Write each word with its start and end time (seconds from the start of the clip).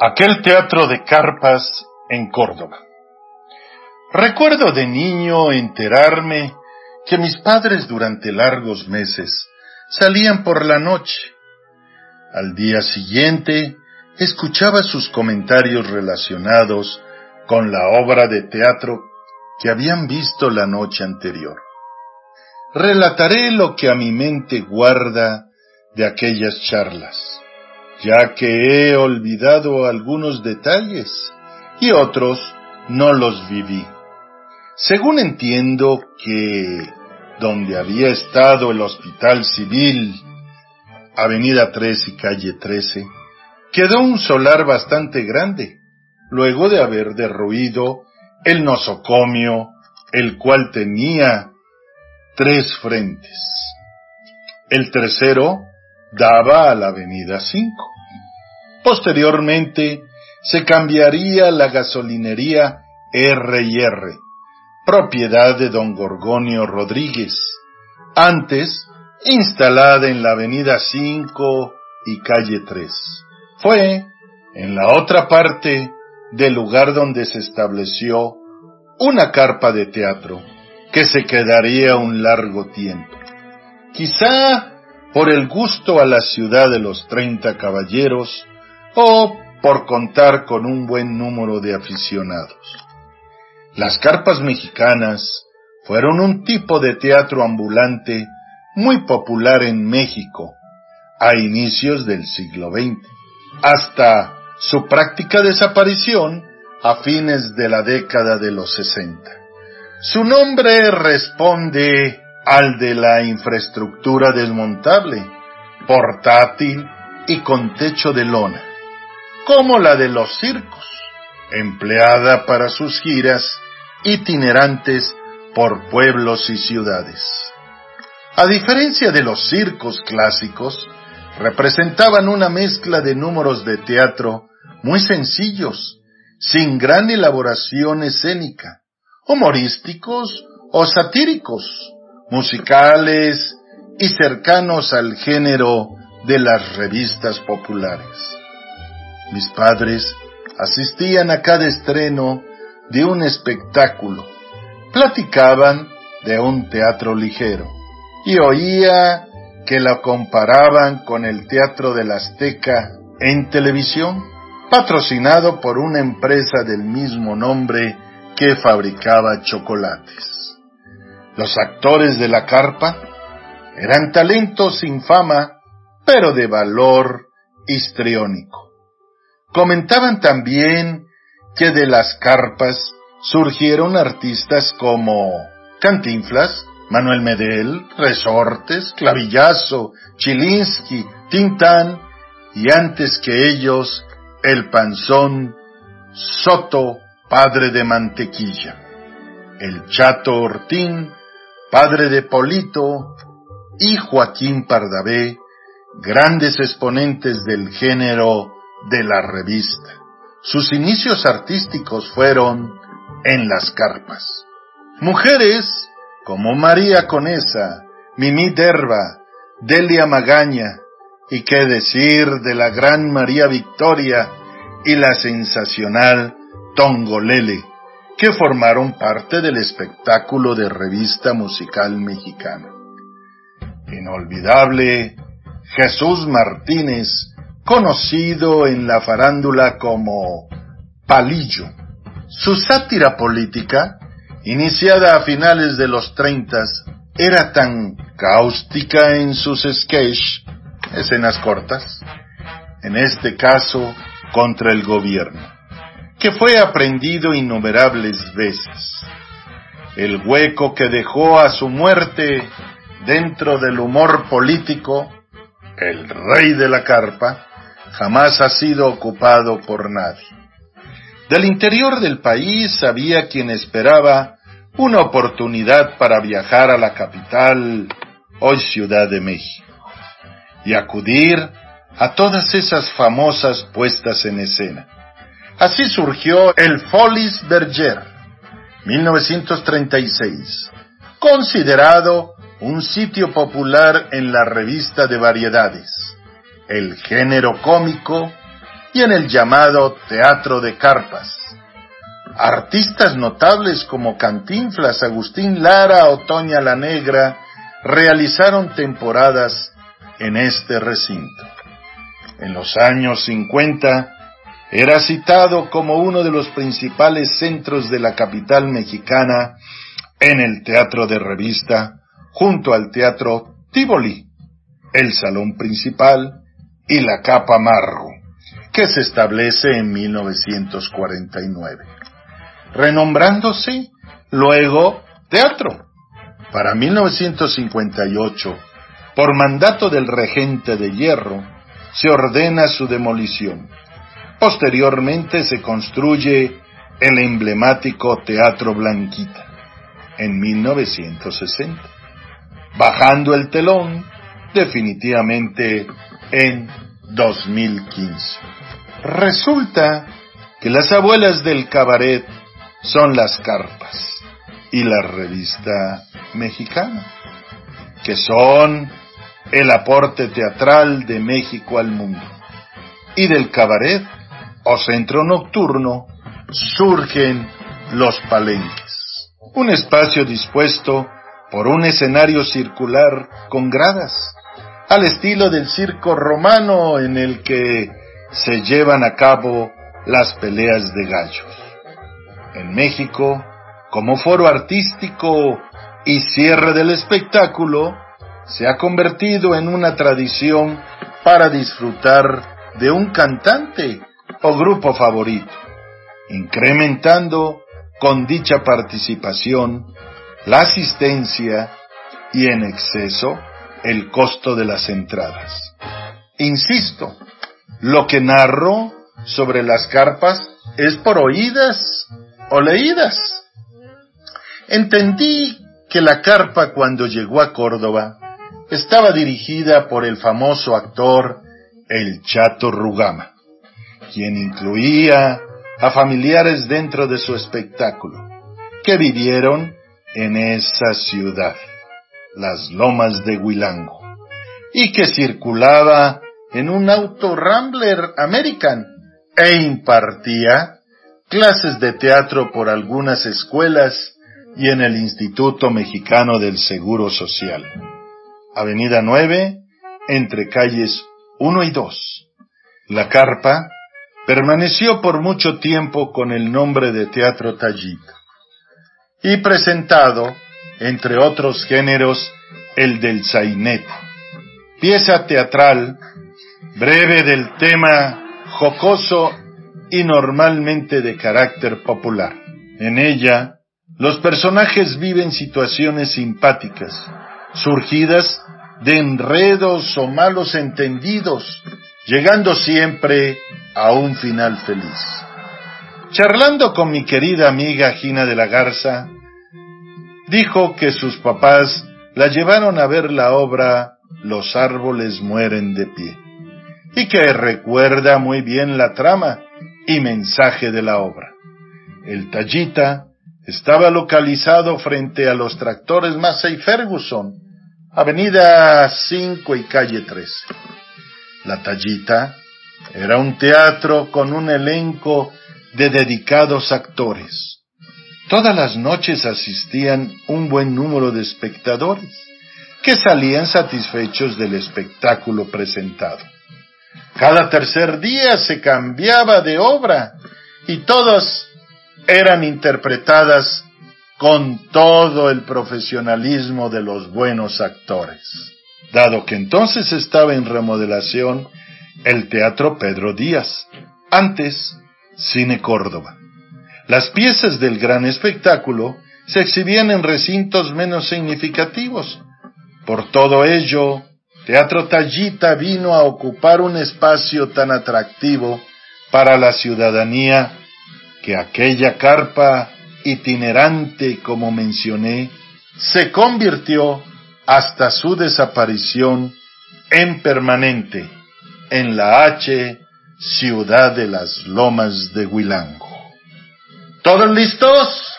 Aquel 0.00 0.42
teatro 0.42 0.86
de 0.86 1.02
carpas 1.02 1.84
en 2.08 2.30
Córdoba. 2.30 2.78
Recuerdo 4.12 4.70
de 4.70 4.86
niño 4.86 5.50
enterarme 5.50 6.54
que 7.04 7.18
mis 7.18 7.36
padres 7.38 7.88
durante 7.88 8.30
largos 8.30 8.86
meses 8.86 9.48
salían 9.90 10.44
por 10.44 10.64
la 10.64 10.78
noche. 10.78 11.20
Al 12.32 12.54
día 12.54 12.80
siguiente 12.80 13.76
escuchaba 14.18 14.84
sus 14.84 15.08
comentarios 15.08 15.90
relacionados 15.90 17.02
con 17.48 17.72
la 17.72 17.88
obra 18.00 18.28
de 18.28 18.42
teatro 18.42 19.00
que 19.60 19.68
habían 19.68 20.06
visto 20.06 20.48
la 20.48 20.66
noche 20.66 21.02
anterior. 21.02 21.56
Relataré 22.72 23.50
lo 23.50 23.74
que 23.74 23.90
a 23.90 23.96
mi 23.96 24.12
mente 24.12 24.60
guarda 24.60 25.46
de 25.96 26.06
aquellas 26.06 26.60
charlas, 26.68 27.37
ya 28.02 28.34
que 28.34 28.90
he 28.90 28.96
olvidado 28.96 29.86
algunos 29.86 30.42
detalles 30.42 31.32
y 31.80 31.90
otros 31.90 32.40
no 32.88 33.12
los 33.12 33.48
viví. 33.48 33.84
Según 34.76 35.18
entiendo 35.18 36.00
que 36.22 36.78
donde 37.40 37.76
había 37.76 38.08
estado 38.08 38.70
el 38.70 38.80
Hospital 38.80 39.44
Civil, 39.44 40.14
Avenida 41.16 41.72
3 41.72 42.08
y 42.08 42.16
Calle 42.16 42.52
13, 42.54 43.04
quedó 43.72 44.00
un 44.00 44.18
solar 44.18 44.64
bastante 44.64 45.24
grande, 45.24 45.80
luego 46.30 46.68
de 46.68 46.80
haber 46.80 47.14
derruido 47.14 48.02
el 48.44 48.64
nosocomio, 48.64 49.68
el 50.12 50.38
cual 50.38 50.70
tenía 50.72 51.50
tres 52.36 52.76
frentes. 52.80 53.36
El 54.70 54.90
tercero 54.90 55.62
daba 56.12 56.70
a 56.70 56.74
la 56.74 56.88
Avenida 56.88 57.40
5. 57.40 57.97
Posteriormente 58.88 60.04
se 60.40 60.64
cambiaría 60.64 61.50
la 61.50 61.68
gasolinería 61.68 62.78
R&R, 63.12 64.18
propiedad 64.86 65.58
de 65.58 65.68
don 65.68 65.94
Gorgonio 65.94 66.64
Rodríguez, 66.64 67.38
antes 68.16 68.88
instalada 69.26 70.08
en 70.08 70.22
la 70.22 70.30
Avenida 70.30 70.78
5 70.78 71.74
y 72.06 72.20
Calle 72.20 72.60
3. 72.66 72.90
Fue 73.58 74.06
en 74.54 74.74
la 74.74 74.94
otra 74.96 75.28
parte 75.28 75.92
del 76.32 76.54
lugar 76.54 76.94
donde 76.94 77.26
se 77.26 77.40
estableció 77.40 78.36
una 79.00 79.30
carpa 79.32 79.70
de 79.70 79.84
teatro 79.84 80.40
que 80.92 81.04
se 81.04 81.24
quedaría 81.24 81.96
un 81.96 82.22
largo 82.22 82.70
tiempo. 82.70 83.18
Quizá 83.92 84.80
por 85.12 85.30
el 85.30 85.46
gusto 85.46 86.00
a 86.00 86.06
la 86.06 86.22
ciudad 86.22 86.70
de 86.70 86.78
los 86.78 87.06
treinta 87.06 87.58
caballeros 87.58 88.47
o 89.00 89.38
por 89.62 89.86
contar 89.86 90.44
con 90.44 90.66
un 90.66 90.84
buen 90.84 91.16
número 91.16 91.60
de 91.60 91.72
aficionados. 91.72 92.58
Las 93.76 93.96
carpas 93.98 94.40
mexicanas 94.40 95.44
fueron 95.84 96.18
un 96.18 96.42
tipo 96.42 96.80
de 96.80 96.96
teatro 96.96 97.44
ambulante 97.44 98.26
muy 98.74 99.06
popular 99.06 99.62
en 99.62 99.88
México 99.88 100.54
a 101.20 101.36
inicios 101.36 102.06
del 102.06 102.26
siglo 102.26 102.72
XX, 102.72 102.98
hasta 103.62 104.34
su 104.58 104.86
práctica 104.86 105.42
desaparición 105.42 106.44
a 106.82 106.96
fines 106.96 107.54
de 107.54 107.68
la 107.68 107.82
década 107.82 108.36
de 108.38 108.50
los 108.50 108.74
60. 108.74 109.30
Su 110.00 110.24
nombre 110.24 110.90
responde 110.90 112.20
al 112.44 112.80
de 112.80 112.96
la 112.96 113.22
infraestructura 113.22 114.32
desmontable, 114.32 115.24
portátil 115.86 116.84
y 117.28 117.38
con 117.40 117.74
techo 117.74 118.12
de 118.12 118.24
lona, 118.24 118.67
como 119.48 119.78
la 119.78 119.96
de 119.96 120.10
los 120.10 120.38
circos, 120.40 120.84
empleada 121.52 122.44
para 122.44 122.68
sus 122.68 123.00
giras 123.00 123.50
itinerantes 124.04 125.16
por 125.54 125.88
pueblos 125.88 126.50
y 126.50 126.58
ciudades. 126.58 127.18
A 128.36 128.46
diferencia 128.46 129.10
de 129.10 129.22
los 129.22 129.48
circos 129.48 130.02
clásicos, 130.02 130.86
representaban 131.38 132.28
una 132.28 132.50
mezcla 132.50 133.00
de 133.00 133.14
números 133.14 133.64
de 133.64 133.78
teatro 133.78 134.50
muy 134.82 135.00
sencillos, 135.00 135.98
sin 136.38 136.76
gran 136.76 137.08
elaboración 137.08 138.02
escénica, 138.02 138.82
humorísticos 139.26 140.44
o 140.72 140.84
satíricos, 140.84 141.64
musicales 142.30 143.56
y 143.98 144.08
cercanos 144.10 144.92
al 144.92 145.16
género 145.16 145.88
de 146.26 146.38
las 146.38 146.76
revistas 146.76 147.40
populares. 147.40 148.37
Mis 149.32 149.48
padres 149.50 150.14
asistían 150.58 151.30
a 151.30 151.42
cada 151.42 151.66
estreno 151.66 152.42
de 152.90 153.04
un 153.04 153.22
espectáculo, 153.22 154.26
platicaban 154.92 155.88
de 156.24 156.38
un 156.38 156.68
teatro 156.68 157.14
ligero 157.14 157.66
y 158.24 158.38
oía 158.38 159.26
que 159.66 159.80
la 159.80 160.00
comparaban 160.00 161.04
con 161.04 161.24
el 161.24 161.46
Teatro 161.46 161.92
de 161.92 162.04
la 162.04 162.16
Azteca 162.16 162.90
en 163.20 163.50
televisión, 163.50 164.24
patrocinado 164.70 165.60
por 165.60 165.78
una 165.78 165.98
empresa 165.98 166.62
del 166.64 166.84
mismo 166.84 167.36
nombre 167.36 167.96
que 168.34 168.56
fabricaba 168.56 169.42
chocolates. 169.42 170.56
Los 171.36 171.56
actores 171.58 172.18
de 172.18 172.28
la 172.28 172.46
carpa 172.46 172.96
eran 173.76 174.10
talentos 174.10 174.80
sin 174.80 175.02
fama, 175.02 175.60
pero 176.04 176.32
de 176.32 176.46
valor 176.46 177.26
histriónico. 177.66 178.67
Comentaban 179.52 180.20
también 180.20 181.06
que 181.56 181.70
de 181.70 181.86
las 181.86 182.14
carpas 182.16 182.92
surgieron 183.22 183.96
artistas 183.96 184.74
como 184.78 185.32
Cantinflas, 185.80 186.64
Manuel 186.90 187.22
Medel, 187.22 187.86
Resortes, 187.96 188.92
Clavillazo, 188.96 189.92
Chilinsky, 190.16 191.04
Tintán 191.30 192.00
y 192.54 192.72
antes 192.72 193.18
que 193.18 193.48
ellos 193.50 194.04
el 194.42 194.70
panzón 194.70 195.54
Soto, 196.12 196.98
padre 197.28 197.70
de 197.70 197.84
Mantequilla, 197.84 198.76
el 199.60 199.86
Chato 199.86 200.34
Ortín, 200.34 201.12
padre 201.70 202.08
de 202.08 202.22
Polito, 202.22 203.16
y 203.78 203.96
Joaquín 203.96 204.66
Pardavé, 204.66 205.38
grandes 206.00 206.58
exponentes 206.58 207.44
del 207.44 207.70
género 207.70 208.57
de 208.90 209.04
la 209.04 209.22
revista. 209.22 209.94
Sus 210.42 210.72
inicios 210.72 211.26
artísticos 211.26 212.10
fueron 212.14 212.78
en 213.24 213.48
las 213.48 213.70
carpas. 213.72 214.44
Mujeres 215.00 215.88
como 216.24 216.54
María 216.54 217.06
Conesa, 217.06 217.82
Mimi 218.16 218.50
Derba, 218.50 219.18
Delia 219.60 220.06
Magaña, 220.06 220.80
y 221.30 221.42
qué 221.42 221.66
decir 221.66 222.28
de 222.42 222.54
la 222.54 222.70
gran 222.70 223.10
María 223.10 223.46
Victoria 223.46 224.28
y 224.84 224.94
la 224.94 225.14
sensacional 225.14 226.36
Tongolele, 226.74 227.64
que 228.16 228.32
formaron 228.32 228.92
parte 228.98 229.40
del 229.40 229.56
espectáculo 229.56 230.54
de 230.54 230.68
revista 230.68 231.32
musical 231.34 231.96
mexicana. 231.98 232.68
Inolvidable 233.88 235.16
Jesús 235.76 236.26
Martínez, 236.26 237.08
conocido 237.68 238.66
en 238.66 238.86
la 238.86 239.02
farándula 239.02 239.76
como 239.76 240.48
Palillo. 241.06 241.66
Su 242.26 242.54
sátira 242.54 243.14
política 243.14 243.98
iniciada 244.44 245.16
a 245.16 245.20
finales 245.20 245.76
de 245.76 245.86
los 245.86 246.14
treintas, 246.14 246.86
era 247.14 247.52
tan 247.52 247.94
cáustica 248.16 249.16
en 249.16 249.34
sus 249.34 249.64
sketches, 249.64 250.44
escenas 250.94 251.38
cortas, 251.40 252.00
en 252.82 252.96
este 252.96 253.36
caso 253.36 253.94
contra 254.32 254.72
el 254.72 254.82
gobierno, 254.84 255.42
que 256.18 256.32
fue 256.32 256.58
aprendido 256.58 257.34
innumerables 257.34 258.16
veces. 258.34 258.96
El 259.94 260.22
hueco 260.26 260.74
que 260.74 260.88
dejó 260.88 261.38
a 261.38 261.50
su 261.50 261.68
muerte 261.68 262.48
dentro 263.04 263.58
del 263.58 263.78
humor 263.78 264.26
político, 264.30 265.12
el 265.76 266.08
rey 266.08 266.54
de 266.54 266.70
la 266.70 266.82
carpa, 266.82 267.47
jamás 267.92 268.40
ha 268.40 268.48
sido 268.48 268.88
ocupado 268.88 269.60
por 269.60 269.90
nadie. 269.90 270.26
Del 271.28 271.44
interior 271.44 272.00
del 272.00 272.18
país 272.18 272.82
había 272.82 273.28
quien 273.28 273.50
esperaba 273.50 274.36
una 274.76 275.00
oportunidad 275.00 275.98
para 275.98 276.20
viajar 276.20 276.70
a 276.70 276.78
la 276.78 276.94
capital, 276.94 277.88
hoy 278.40 278.60
Ciudad 278.60 279.08
de 279.08 279.20
México, 279.20 279.66
y 280.64 280.74
acudir 280.74 281.38
a 281.98 282.14
todas 282.14 282.54
esas 282.54 282.90
famosas 282.92 283.62
puestas 283.74 284.24
en 284.24 284.40
escena. 284.40 284.86
Así 285.58 285.88
surgió 285.88 286.56
el 286.56 286.80
Folies 286.82 287.46
Berger, 287.48 288.00
1936, 288.84 290.70
considerado 291.18 292.34
un 292.60 292.80
sitio 292.82 293.32
popular 293.32 294.08
en 294.12 294.32
la 294.32 294.44
revista 294.44 295.06
de 295.08 295.16
variedades, 295.16 296.16
el 296.68 296.96
género 296.96 297.60
cómico 297.62 298.30
y 298.92 299.02
en 299.02 299.12
el 299.12 299.28
llamado 299.28 299.96
teatro 300.08 300.60
de 300.60 300.76
carpas. 300.76 301.34
Artistas 302.36 303.16
notables 303.16 303.84
como 303.84 304.16
Cantinflas, 304.16 305.02
Agustín 305.02 305.62
Lara 305.62 306.08
o 306.08 306.18
Toña 306.20 306.60
la 306.60 306.76
Negra 306.76 307.38
realizaron 307.82 308.74
temporadas 308.74 309.72
en 310.18 310.36
este 310.36 310.78
recinto. 310.78 311.42
En 312.38 312.52
los 312.54 312.76
años 312.76 313.24
50 313.24 314.14
era 314.70 315.00
citado 315.00 315.70
como 315.70 315.94
uno 315.94 316.22
de 316.22 316.30
los 316.30 316.48
principales 316.48 317.38
centros 317.38 317.90
de 317.90 317.98
la 317.98 318.14
capital 318.14 318.68
mexicana 318.68 319.56
en 320.20 320.40
el 320.40 320.62
teatro 320.62 321.06
de 321.06 321.18
revista 321.18 322.00
junto 322.32 322.74
al 322.74 322.90
Teatro 322.90 323.54
Tivoli, 323.72 324.26
el 324.92 325.12
Salón 325.12 325.56
Principal 325.56 326.42
y 326.88 327.00
la 327.00 327.20
Capa 327.22 327.58
Margo, 327.58 328.10
que 328.72 328.86
se 328.86 329.00
establece 329.00 329.76
en 329.76 329.92
1949, 329.92 331.84
renombrándose 332.74 333.88
luego 334.30 335.02
Teatro. 335.28 335.86
Para 336.50 336.74
1958, 336.74 338.56
por 339.14 339.36
mandato 339.36 339.90
del 339.90 340.06
regente 340.06 340.78
de 340.78 340.92
Hierro, 340.92 341.44
se 341.92 342.08
ordena 342.08 342.68
su 342.68 342.86
demolición. 342.86 343.68
Posteriormente 344.38 345.44
se 345.44 345.60
construye 345.60 346.58
el 347.00 347.18
emblemático 347.18 348.22
Teatro 348.24 348.74
Blanquita 348.74 349.44
en 350.16 350.40
1960 350.40 351.98
bajando 352.78 353.34
el 353.34 353.50
telón 353.50 354.04
definitivamente 354.54 355.86
en 356.30 356.68
2015. 357.02 358.38
Resulta 359.02 360.06
que 360.60 360.70
las 360.70 360.90
abuelas 360.92 361.42
del 361.44 361.68
cabaret 361.68 362.26
son 362.82 363.16
las 363.16 363.38
carpas 363.38 364.16
y 364.70 364.84
la 364.84 365.02
revista 365.02 366.04
mexicana, 366.34 367.06
que 368.04 368.16
son 368.16 368.90
el 369.52 369.70
aporte 369.70 370.28
teatral 370.28 371.06
de 371.06 371.20
México 371.20 371.78
al 371.78 371.88
mundo. 371.88 372.20
Y 373.16 373.26
del 373.26 373.50
cabaret 373.50 374.02
o 374.64 374.76
centro 374.78 375.24
nocturno 375.24 376.06
surgen 376.50 377.48
los 377.92 378.18
palenques, 378.28 379.32
un 379.54 379.70
espacio 379.70 380.24
dispuesto 380.24 381.06
por 381.50 381.66
un 381.66 381.84
escenario 381.84 382.44
circular 382.44 383.28
con 383.48 383.70
gradas, 383.70 384.27
al 384.88 385.04
estilo 385.04 385.50
del 385.50 385.68
circo 385.68 386.14
romano 386.14 386.98
en 386.98 387.18
el 387.18 387.42
que 387.42 387.90
se 388.32 388.62
llevan 388.62 389.04
a 389.04 389.14
cabo 389.14 389.70
las 390.06 390.32
peleas 390.34 390.94
de 390.94 391.06
gallos. 391.06 391.62
En 392.54 392.74
México, 392.74 393.44
como 393.90 394.16
foro 394.16 394.46
artístico 394.46 395.60
y 396.06 396.20
cierre 396.20 396.72
del 396.72 396.90
espectáculo, 396.90 397.94
se 398.46 398.66
ha 398.66 398.76
convertido 398.76 399.54
en 399.54 399.68
una 399.68 399.94
tradición 399.94 400.80
para 401.22 401.50
disfrutar 401.50 402.72
de 402.78 402.90
un 402.90 403.10
cantante 403.10 404.00
o 404.42 404.56
grupo 404.56 404.94
favorito, 404.94 405.52
incrementando 406.30 407.60
con 408.00 408.26
dicha 408.26 408.62
participación 408.64 409.84
la 410.46 410.60
asistencia 410.60 411.70
y 412.32 412.46
en 412.46 412.64
exceso 412.64 413.38
el 413.84 414.10
costo 414.10 414.54
de 414.54 414.64
las 414.64 414.88
entradas. 414.88 415.74
Insisto, 416.38 417.16
lo 417.80 418.06
que 418.06 418.20
narro 418.20 418.92
sobre 419.24 419.62
las 419.62 419.86
carpas 419.86 420.38
es 420.76 420.96
por 420.96 421.18
oídas 421.18 422.06
o 422.50 422.60
leídas. 422.60 423.16
Entendí 424.68 425.58
que 425.88 426.00
la 426.00 426.20
carpa 426.20 426.72
cuando 426.72 427.06
llegó 427.06 427.40
a 427.40 427.52
Córdoba 427.52 428.18
estaba 428.70 429.12
dirigida 429.12 429.88
por 429.88 430.04
el 430.04 430.18
famoso 430.18 430.76
actor 430.76 431.40
El 431.88 432.22
Chato 432.22 432.70
Rugama, 432.70 433.32
quien 434.12 434.36
incluía 434.36 435.40
a 435.80 435.90
familiares 435.90 436.68
dentro 436.68 437.06
de 437.06 437.18
su 437.18 437.34
espectáculo, 437.34 438.18
que 438.84 438.96
vivieron 438.96 439.74
en 440.14 440.36
esa 440.36 440.92
ciudad, 440.92 441.54
las 442.38 442.70
lomas 442.70 443.24
de 443.24 443.36
Huilango, 443.36 444.00
y 444.72 444.92
que 444.92 445.06
circulaba 445.06 446.20
en 446.52 446.70
un 446.70 446.88
auto 446.88 447.36
Rambler 447.36 448.12
American 448.16 448.86
e 449.36 449.56
impartía 449.56 450.78
clases 451.28 451.78
de 451.78 451.92
teatro 451.92 452.50
por 452.52 452.68
algunas 452.68 453.26
escuelas 453.26 454.14
y 454.56 454.70
en 454.70 454.80
el 454.80 454.96
Instituto 454.96 455.70
Mexicano 455.70 456.38
del 456.38 456.58
Seguro 456.58 457.10
Social. 457.10 457.64
Avenida 458.54 459.02
9, 459.02 459.58
entre 460.08 460.48
calles 460.48 461.04
1 461.38 461.62
y 461.64 461.70
2. 461.70 462.26
La 462.88 463.08
carpa 463.08 463.68
permaneció 464.26 465.00
por 465.00 465.20
mucho 465.20 465.58
tiempo 465.58 466.12
con 466.12 466.32
el 466.32 466.50
nombre 466.50 466.92
de 466.92 467.06
Teatro 467.06 467.56
Tallito 467.56 468.12
y 469.22 469.36
presentado, 469.38 470.34
entre 470.80 471.18
otros 471.18 471.64
géneros, 471.64 472.32
el 472.76 473.00
del 473.00 473.24
sainete, 473.24 473.86
pieza 474.80 475.26
teatral 475.26 475.98
breve 476.76 477.22
del 477.24 477.54
tema 477.56 478.44
jocoso 478.50 479.32
y 479.90 480.04
normalmente 480.04 481.00
de 481.00 481.16
carácter 481.16 481.82
popular. 481.82 482.34
En 482.78 482.98
ella, 482.98 483.54
los 483.98 484.18
personajes 484.18 484.98
viven 484.98 485.32
situaciones 485.32 486.12
simpáticas, 486.12 486.94
surgidas 487.54 488.40
de 488.82 488.98
enredos 488.98 489.96
o 489.98 490.06
malos 490.06 490.54
entendidos, 490.54 491.62
llegando 492.06 492.54
siempre 492.54 493.38
a 493.74 493.92
un 493.92 494.14
final 494.14 494.56
feliz. 494.58 495.24
Charlando 496.12 496.72
con 496.72 496.90
mi 496.90 497.04
querida 497.04 497.48
amiga 497.48 497.92
Gina 497.92 498.24
de 498.24 498.36
la 498.36 498.46
Garza, 498.46 499.08
dijo 500.28 500.76
que 500.76 500.92
sus 500.92 501.16
papás 501.18 501.84
la 502.14 502.28
llevaron 502.28 502.78
a 502.78 502.86
ver 502.86 503.10
la 503.10 503.32
obra 503.32 503.94
Los 504.22 504.56
árboles 504.56 505.20
mueren 505.20 505.74
de 505.74 505.86
pie, 505.86 506.18
y 506.94 507.08
que 507.08 507.32
recuerda 507.32 508.18
muy 508.18 508.40
bien 508.40 508.78
la 508.78 508.94
trama 508.94 509.40
y 509.86 510.00
mensaje 510.00 510.70
de 510.70 510.82
la 510.82 510.98
obra. 510.98 511.32
El 512.04 512.30
Tallita 512.30 513.04
estaba 513.46 513.90
localizado 513.90 514.78
frente 514.78 515.28
a 515.28 515.34
los 515.34 515.58
tractores 515.58 516.16
Massey 516.16 516.56
Ferguson, 516.56 517.34
avenida 517.92 518.88
5 518.88 519.56
y 519.56 519.64
calle 519.64 520.02
13. 520.02 520.32
La 521.44 521.62
Tallita 521.62 522.36
era 522.94 523.18
un 523.18 523.38
teatro 523.38 524.10
con 524.10 524.32
un 524.32 524.50
elenco 524.50 525.32
de 525.74 525.90
dedicados 525.90 526.72
actores. 526.72 527.57
Todas 528.28 528.54
las 528.54 528.76
noches 528.76 529.24
asistían 529.24 530.12
un 530.26 530.48
buen 530.48 530.74
número 530.74 531.10
de 531.10 531.22
espectadores, 531.22 532.14
que 532.82 532.94
salían 532.96 533.46
satisfechos 533.46 534.36
del 534.36 534.54
espectáculo 534.54 535.46
presentado. 535.46 536.18
Cada 537.14 537.48
tercer 537.48 537.98
día 538.00 538.36
se 538.36 538.60
cambiaba 538.60 539.40
de 539.40 539.58
obra 539.58 540.12
y 540.66 540.78
todas 540.78 541.46
eran 542.06 542.44
interpretadas 542.44 543.64
con 544.18 544.68
todo 544.70 545.30
el 545.30 545.42
profesionalismo 545.42 546.68
de 546.68 546.82
los 546.82 547.10
buenos 547.10 547.60
actores. 547.60 548.20
Dado 548.92 549.24
que 549.24 549.36
entonces 549.36 549.92
estaba 549.92 550.34
en 550.34 550.44
remodelación 550.44 551.48
el 552.04 552.28
Teatro 552.28 552.78
Pedro 552.78 553.14
Díaz, 553.14 553.66
antes 554.10 554.76
Cine 555.16 555.60
Córdoba. 555.60 556.17
Las 556.88 557.10
piezas 557.10 557.60
del 557.60 557.78
gran 557.78 558.06
espectáculo 558.06 558.96
se 559.26 559.40
exhibían 559.40 559.90
en 559.90 560.02
recintos 560.02 560.74
menos 560.74 561.08
significativos. 561.08 562.18
Por 562.86 563.10
todo 563.10 563.44
ello, 563.44 564.02
Teatro 564.46 564.88
Tallita 564.88 565.54
vino 565.54 565.94
a 565.94 566.04
ocupar 566.04 566.62
un 566.62 566.78
espacio 566.78 567.48
tan 567.50 567.70
atractivo 567.70 568.58
para 569.10 569.36
la 569.36 569.52
ciudadanía 569.52 570.52
que 571.22 571.36
aquella 571.36 571.98
carpa 571.98 572.70
itinerante, 573.04 574.20
como 574.22 574.50
mencioné, 574.50 575.30
se 575.76 576.10
convirtió 576.10 577.02
hasta 577.44 577.90
su 577.90 578.16
desaparición 578.16 579.34
en 579.90 580.22
permanente 580.22 581.06
en 581.68 581.96
la 581.96 582.24
H, 582.24 582.78
ciudad 583.18 583.94
de 583.94 584.06
las 584.06 584.46
lomas 584.46 585.12
de 585.12 585.26
Huilango. 585.26 585.87
¿Todos 587.08 587.30
listos? 587.30 588.18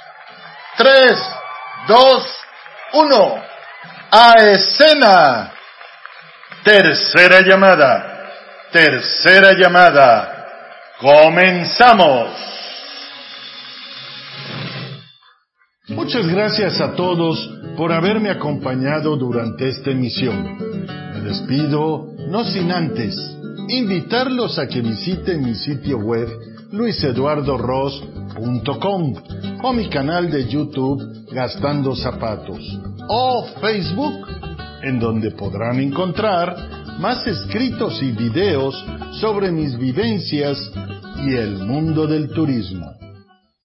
Tres, 0.75 1.15
dos, 1.88 2.24
uno. 2.93 3.36
A 4.10 4.34
escena. 4.50 5.51
Tercera 6.63 7.41
llamada. 7.41 8.31
Tercera 8.72 9.53
llamada. 9.53 10.48
Comenzamos. 11.00 12.31
Muchas 15.89 16.25
gracias 16.25 16.81
a 16.81 16.93
todos 16.93 17.48
por 17.77 17.93
haberme 17.93 18.31
acompañado 18.31 19.15
durante 19.17 19.69
esta 19.69 19.91
emisión. 19.91 20.58
Me 21.13 21.29
despido, 21.29 22.08
no 22.27 22.43
sin 22.43 22.72
antes, 22.72 23.15
invitarlos 23.67 24.58
a 24.58 24.67
que 24.67 24.81
visiten 24.81 25.43
mi 25.43 25.53
sitio 25.53 26.00
web 26.00 26.27
luiseduardoros.com 26.72 28.18
o 29.63 29.74
mi 29.74 29.89
canal 29.89 30.29
de 30.29 30.48
YouTube 30.48 31.25
Gastando 31.31 31.95
Zapatos 31.95 32.59
o 33.07 33.45
Facebook, 33.59 34.27
en 34.83 35.00
donde 35.00 35.31
podrán 35.31 35.79
encontrar 35.79 36.55
más 37.00 37.25
escritos 37.25 38.01
y 38.03 38.12
videos 38.12 38.75
sobre 39.19 39.51
mis 39.51 39.77
vivencias 39.77 40.71
y 41.25 41.33
el 41.33 41.57
mundo 41.65 42.05
del 42.05 42.29
turismo. 42.29 43.08